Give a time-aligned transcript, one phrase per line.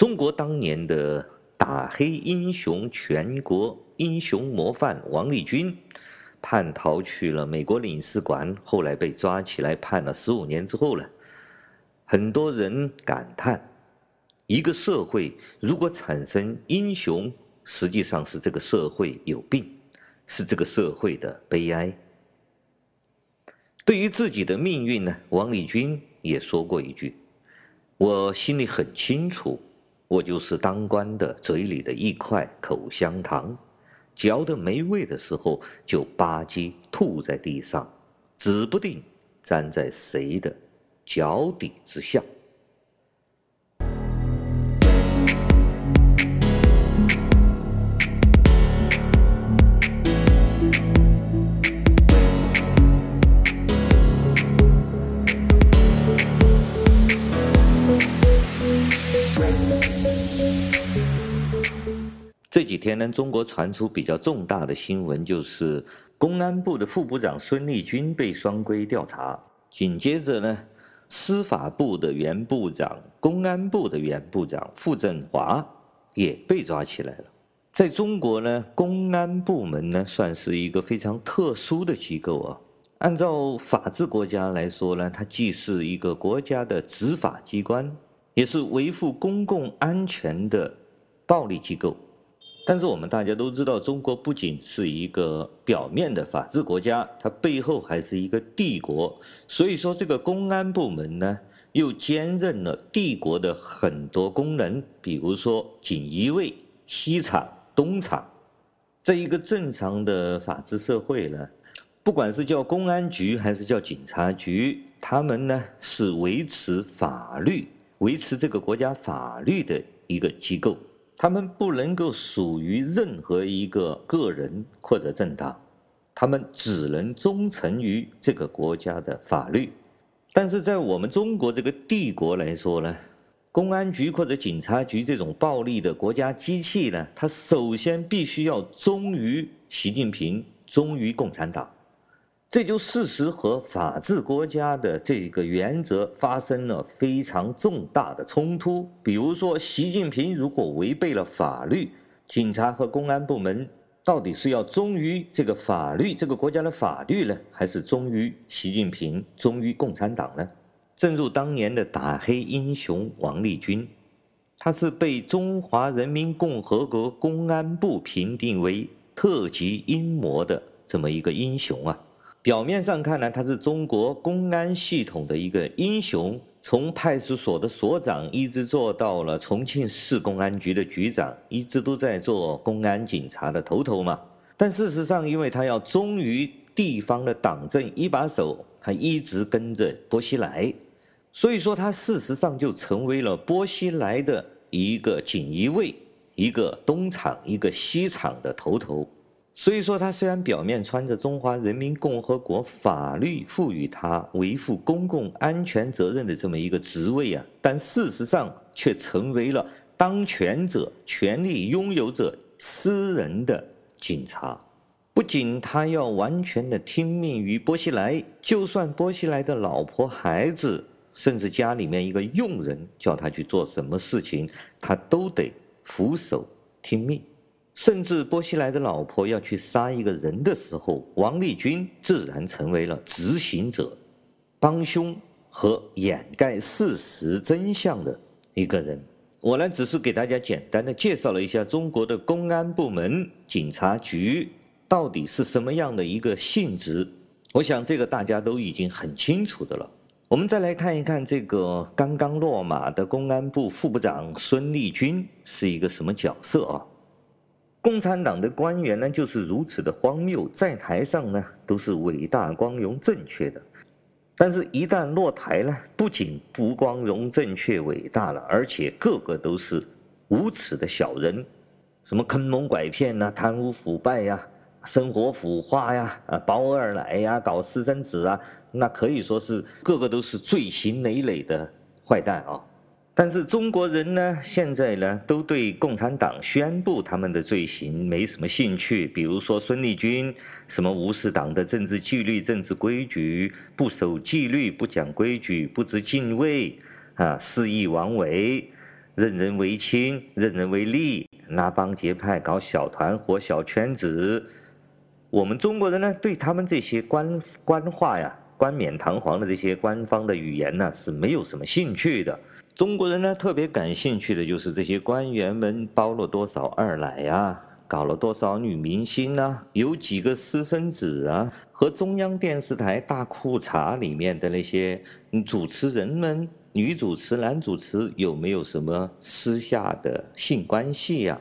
[0.00, 1.22] 中国当年的
[1.58, 5.76] 打黑英雄、全国英雄模范王立军，
[6.40, 11.04] 叛逃去了美国领事馆，后来被抓起来判了十五年之后呢。
[12.06, 13.62] 很多人感叹，
[14.46, 17.30] 一个社会如果产生英雄，
[17.62, 19.70] 实际上是这个社会有病，
[20.26, 21.94] 是这个社会的悲哀。
[23.84, 27.18] 对于自己的命运呢，王立军也说过一句
[27.98, 29.60] ：“我心里很清楚，
[30.10, 33.56] 我就是当官的嘴里的一块口香糖，
[34.12, 37.88] 嚼得没味的时候就吧唧吐在地上，
[38.36, 39.00] 指不定
[39.42, 40.52] 粘在谁的。”
[41.06, 42.20] 脚底之下。
[62.90, 65.84] 这几天呢，中国传出比较重大的新闻，就是
[66.18, 69.38] 公安部的副部长孙力军被双规调查，
[69.70, 70.58] 紧接着呢。
[71.08, 75.64] 司法部的原部长、公安部的原部长傅政华
[76.14, 77.24] 也被抓起来了。
[77.72, 82.58] 在中国呢，公安部门呢算是一个非常特殊的机构啊。
[82.98, 87.88] 按照法治国家来说呢，它既是一个国家的执法机关，
[88.34, 90.72] 也是维护公共安全的
[91.26, 91.96] 暴力机构。
[92.70, 99.20] 但是我们大家都知道，中国不仅是一个表面的法治国家，它背后还是一个帝国。
[99.48, 101.36] 所以说，这个公安部门呢，
[101.72, 106.54] 又兼任了帝国的很多功能，比如说锦衣卫、
[106.86, 108.24] 西厂、东厂。
[109.02, 111.48] 在一个正常的法治社会呢，
[112.04, 117.66] 不管是叫公安局还是叫警察局，他们呢是维持法律、
[117.98, 120.76] 维持这个国家法律的一个机构。
[121.22, 125.54] 他们不能够属于任何一个个人或者政党，
[126.14, 129.70] 他们只能忠诚于这个国家的法律。
[130.32, 132.96] 但是在我们中国这个帝国来说呢，
[133.52, 141.70] 公安局或者警察局这种暴力的国家机器呢，它首先必须要忠于习近平，忠于共产党。
[142.50, 148.90] 这就事实和法治国家的这个原则发生了非常重大的冲突。
[149.04, 151.88] 比如说，习近平如果违背了法律，
[152.26, 153.68] 警察和公安部门
[154.04, 160.50] 到底是要忠于这个法律、这个国家的法律呢，还是忠于习近平、忠于共产党呢？
[160.96, 163.88] 正如当年的打黑英雄王立军，
[164.58, 171.96] 他是被中华人民共和国公安部评定为特级英模的这么一个英雄啊。
[172.42, 184.18] 表面上看来，他是中国公安系统的一个英雄，从派出所的所长一直做到了重庆市公安局的局长，一直都在做公安警察的头头嘛。
[184.56, 190.72] 但事实上，因为他要忠于地方的党政一把手，他一直跟着薄熙来，
[191.34, 195.94] 所以说他事实上就成为了薄熙来的一个锦衣卫、
[196.36, 199.06] 一个东厂、一个西厂的头头。
[199.52, 209.66] 所以说，他虽然表面穿着中华人民共和国法律赋予他维护公共安全责任的这么一个职位啊，但事实上却成为了
[209.96, 213.62] 当权者、权力拥有者私人的
[213.98, 214.58] 警察。
[215.12, 220.82] 不仅他要完全的听命于薄熙来，就算薄熙来的老婆、孩子，
[221.12, 226.46] 甚至家里面一个佣人叫他去做什么事情，他都得俯首
[226.80, 227.20] 听命。
[227.80, 233.96] 甚至薄熙来的老婆要去杀一个人的时候，王立军自然成为了执行者、
[234.58, 235.16] 帮凶
[235.48, 238.20] 和掩盖事实真相的
[238.52, 239.02] 一个人。
[239.40, 244.50] 我呢，只是给大家简单的介绍了一下中国的公安部门、警察局
[244.86, 247.08] 到底是什么样的一个性质。
[247.54, 249.90] 我想这个大家都已经很清楚的了。
[250.28, 256.84] 我们再来看一看这个刚刚落马的公安部副部长孙立军是一个什么角色啊？
[257.82, 263.62] 共产党的官员呢，就是如此的荒谬，在台上呢都是伟大、光荣、正确的，
[264.36, 269.82] 但是，一旦落台呢，不仅不光荣、正确、伟大了，而且个个都是
[270.28, 271.42] 无耻的小人，
[272.04, 274.46] 什么坑蒙拐骗呐、贪污腐败呀、
[274.84, 278.38] 生活腐化呀、啊包二奶呀、搞私生子啊，
[278.70, 281.70] 那可以说是个个都是罪行累累的
[282.06, 282.60] 坏蛋啊。
[283.12, 289.06] 但是中国人呢，现在呢，都对共产党宣布他们的罪行没什么兴趣。
[289.08, 290.32] 比如说孙立军，
[290.66, 296.78] 什么无视党的政治纪律、政治规矩，不守纪律、不讲规矩、不知敬畏，
[297.14, 298.70] 啊，肆意妄为，
[299.16, 304.48] 任人唯亲，任人唯利，拉帮结派，搞小团伙、小圈子。
[305.28, 312.38] 我们中国人呢，对他们这些官官话呀、冠冕堂皇的这些官方的语言呢，是没有什么兴趣的。
[312.74, 325.02] 中国人呢，特别感兴趣的就是这些官员们包了多少二奶呀，搞了多少女明星啊，有几个私生子啊，和中央电视台大裤衩里面的那些
[325.44, 331.38] 主持人们，女主持、男主持有没有什么私下的性关系呀？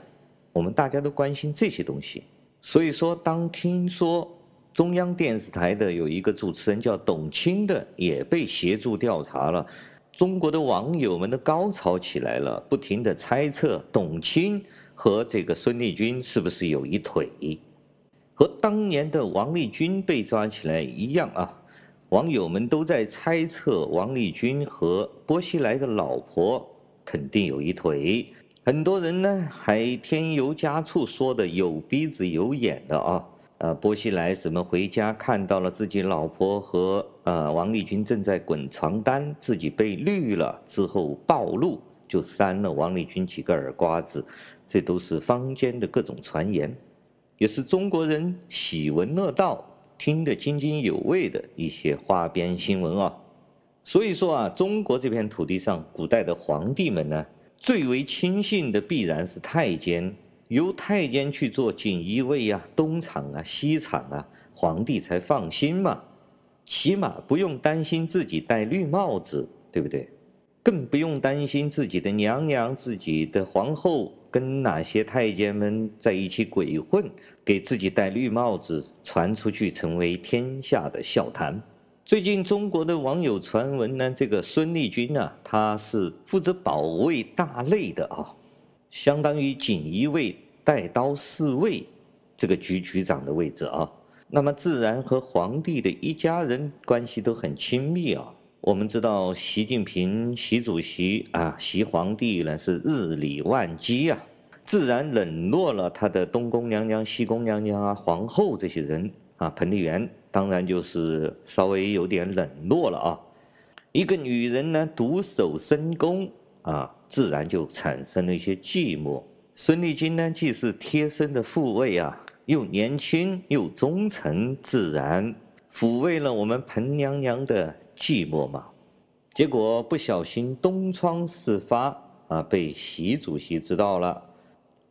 [0.51, 2.23] 我们大家都关心这些东西。
[2.59, 4.29] 所以说，当听说
[4.73, 9.65] 中央电视台的有一个主持人叫董卿的也被协助调查了，
[10.19, 14.61] 中国的网友们的高潮起来了，不停地猜测董卿
[14.93, 17.29] 和这个孙立军是不是有一腿，
[18.33, 21.49] 和当年的王立军被抓起来一样啊，
[22.09, 26.69] 网友们都在猜测王立军和薄熙来的老婆
[27.05, 28.27] 肯定有一腿。
[28.65, 33.25] 很多人呢还添油加醋说的有鼻子有眼的啊，
[33.59, 44.25] 呃，薄熙来怎么回家看到了自己老婆和呃王立军正在滚床单，自己被绿了之后暴露，就扇了王立军几个耳瓜子，
[44.67, 46.75] 这都是坊间的各种传言，
[47.37, 49.63] 也是中国人喜闻乐道、
[49.95, 53.15] 听得津津有味的一些花边新闻啊。
[53.83, 57.23] 所以说啊，中国这片土地上古代的皇帝们呢。
[57.61, 60.15] 最为亲信的必然是太监，
[60.47, 64.25] 由太监去做锦衣卫啊、东厂啊、西厂啊，
[64.55, 66.01] 皇帝才放心嘛。
[66.69, 70.07] 起码不用担心自己戴绿帽子，对不对？
[70.61, 77.09] 更不用担心自己的娘娘、自己的皇后跟哪些太监们在一起鬼混，
[77.43, 81.59] 给自己戴绿帽子传出去，成为天下的笑谈。
[82.05, 88.29] 最近中国的网友传闻呢，这个孙立军呢、他是负责保卫大内的啊，
[88.91, 91.83] 相当于锦衣卫带刀侍卫
[92.37, 93.89] 这个局局长的位置啊。
[94.31, 98.31] 那么自然和皇帝的一家人关系都很亲密啊。
[98.61, 104.23] 我们知道习近平习主席啊，习皇帝呢是日理万机啊，
[104.65, 110.07] 自然冷落了他的东宫娘娘、西宫娘娘啊、皇后这些人啊，彭丽媛。
[110.31, 113.19] 当然就是稍微有点冷落了啊。
[113.91, 116.29] 一个女人呢，独守深宫
[116.61, 119.23] 啊，自然就产生了一些寂寞。
[119.55, 125.35] 孙立军呢，既是贴身的护卫啊，又年轻又忠诚，自然
[125.71, 128.65] 抚慰了我们彭娘娘的寂寞嘛。
[129.35, 131.95] 结果不小心东窗事发
[132.27, 134.19] 啊，被习主席知道了。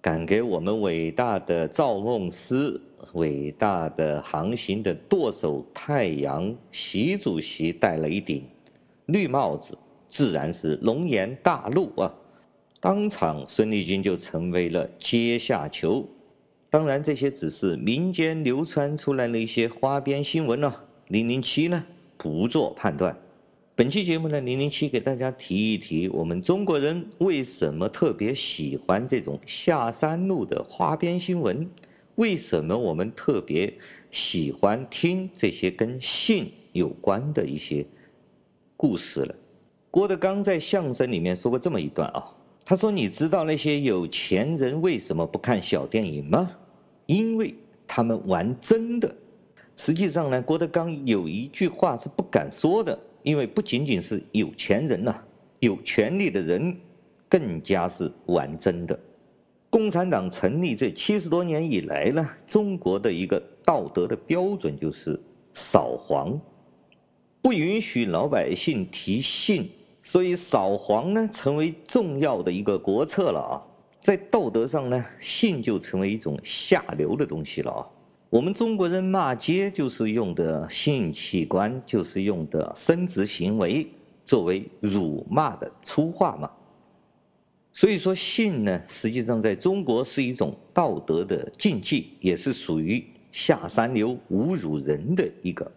[0.00, 2.81] 敢给我们伟大的造梦师、
[3.14, 8.44] 伟大的航行的舵手太阳习主席戴了一顶
[9.06, 9.76] 绿帽子，
[10.08, 12.14] 自然是龙颜大怒啊！
[12.81, 16.06] 当场孙立军就成为了阶下囚。
[16.70, 20.85] 当然，这些只是民间流传出来的一些花边新闻了。
[21.09, 21.82] 零零七呢，
[22.19, 23.17] 不做判断。
[23.75, 31.67] 本期节目呢，零零七给大家提一提，我们中国人为什么特别喜欢这种下三路的花边新闻？
[32.17, 33.73] 为什么我们特别
[34.11, 37.87] 喜欢听这些跟性有关的一些
[38.76, 39.35] 故事了？
[39.91, 42.26] 郭德纲在相声里面说过这么一段啊，
[42.69, 46.51] 他说：“你知道那些有钱人为什么不看小电影吗？
[47.06, 47.55] 因为
[47.87, 49.10] 他们玩真的。”
[49.75, 52.98] 实际上呢，郭德纲有一句话是不敢说的。
[53.22, 55.19] 因为不仅仅是有钱人呐、
[55.60, 56.77] 有权力的人
[57.27, 58.98] 更加是玩真的。
[59.70, 65.19] 共产党成立这七十多年以来呢，中国的一个道德的标准就是
[65.55, 66.39] 扫黄，
[67.41, 69.70] 不允许老百姓提性，
[70.10, 73.60] 所以扫黄呢成为重要的一个国策了啊。
[74.00, 77.84] 在道德上呢，性就成为一种下流的东西了啊。
[78.31, 83.86] 我们中国人骂街就是用的性器官，就是用的生殖行为
[84.24, 86.50] 作为辱骂的粗话嘛。
[87.74, 95.70] 所以说性呢，实际上在中国是一种道德的禁忌，也是属于下三流、侮辱人的一个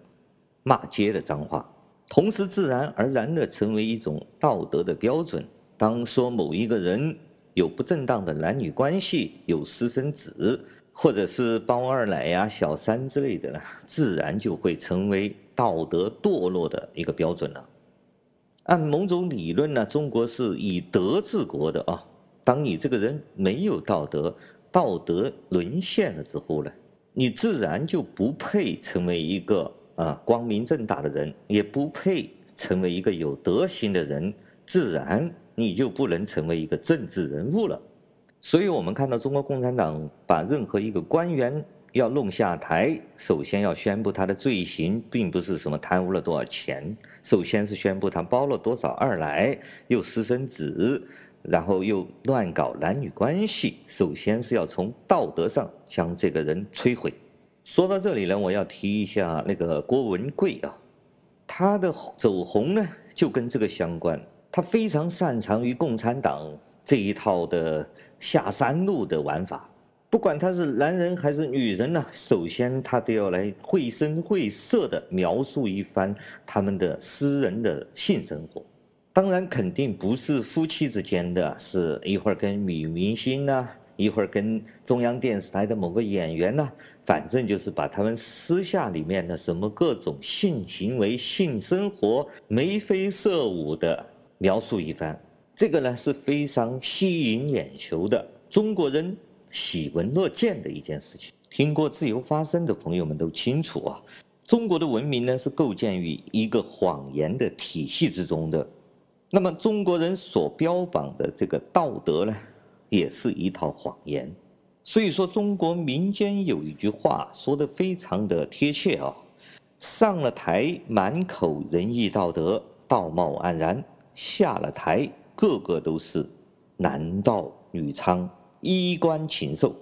[0.63, 1.69] 骂街的脏话。
[2.13, 5.46] 同时，自然而然的成为一种道德的标准。
[5.77, 7.15] 当说某一个人
[7.53, 10.60] 有不正当的男女关系，有私生子。
[10.91, 17.70] 或者是包二奶呀、小三之类的呢，自然就会成为道德堕落的一个标准了。
[18.63, 22.03] 按某种理论呢，中国是以德治国的啊。
[22.44, 24.36] 当你这个人没有道德，
[24.70, 26.70] 道德沦陷了之后呢，
[27.13, 34.33] 你自然就不配成为一个啊光明正大的人，也不配成为一个有德行的人，
[34.65, 37.79] 自然你就不能成为一个政治人物了。
[38.39, 49.55] 所以，我们看到中国共产党把任何一个官员要弄下台，首先要宣布他的罪行，并不是什么贪污了多少钱，首先是宣布他包了多少二奶，
[49.89, 51.00] 又私生子，
[51.43, 57.13] 然后又乱搞男女关系，首先是要从道德上将这个人摧毁。
[57.63, 60.77] 说到这里呢，我要提一下那个郭文贵啊。
[61.46, 64.20] 他的走红呢，就跟这个相关。
[64.51, 67.88] 他非常擅长于共产党这一套的
[68.20, 69.70] 下三路的玩法，
[70.10, 76.15] 不管他是男人还是女人呢，首先他都要来绘声绘色的描述一番
[76.46, 78.63] 他们的私人的性生活。
[79.13, 83.70] 当然，肯定不是夫妻之间的，是一会儿跟女明星呢。
[84.01, 86.67] 一会儿跟中央电视台的某个演员呢，
[87.05, 94.03] 反正就是把他们私下里面的什么各种性行为、性生活、眉飞色舞的
[94.39, 95.20] 描述一番，
[95.55, 99.15] 这个呢是非常吸引眼球的，中国人
[99.51, 101.31] 喜闻乐见的一件事情。
[101.50, 104.01] 听过自由发声的朋友们都清楚啊，
[104.46, 108.67] 中国的文明呢是构建于一个谎言的体系之中的，
[109.29, 112.36] 那么中国人所标榜的这个道德呢？
[112.91, 114.29] 也是一套谎言，
[114.83, 119.15] 所以说中国民间有一句话说得非常的贴切啊，
[119.79, 123.81] 上了台满口仁义道德、道貌岸然，
[124.13, 126.29] 下了台个个都是
[126.75, 128.27] 男盗女娼、
[128.60, 129.74] 衣冠禽兽。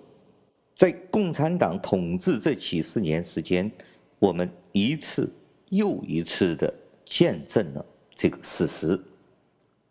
[0.76, 3.70] 在共产党统治这几十年时间，
[4.20, 5.28] 我们一次
[5.70, 6.72] 又一次的
[7.06, 8.98] 见证了这个事实。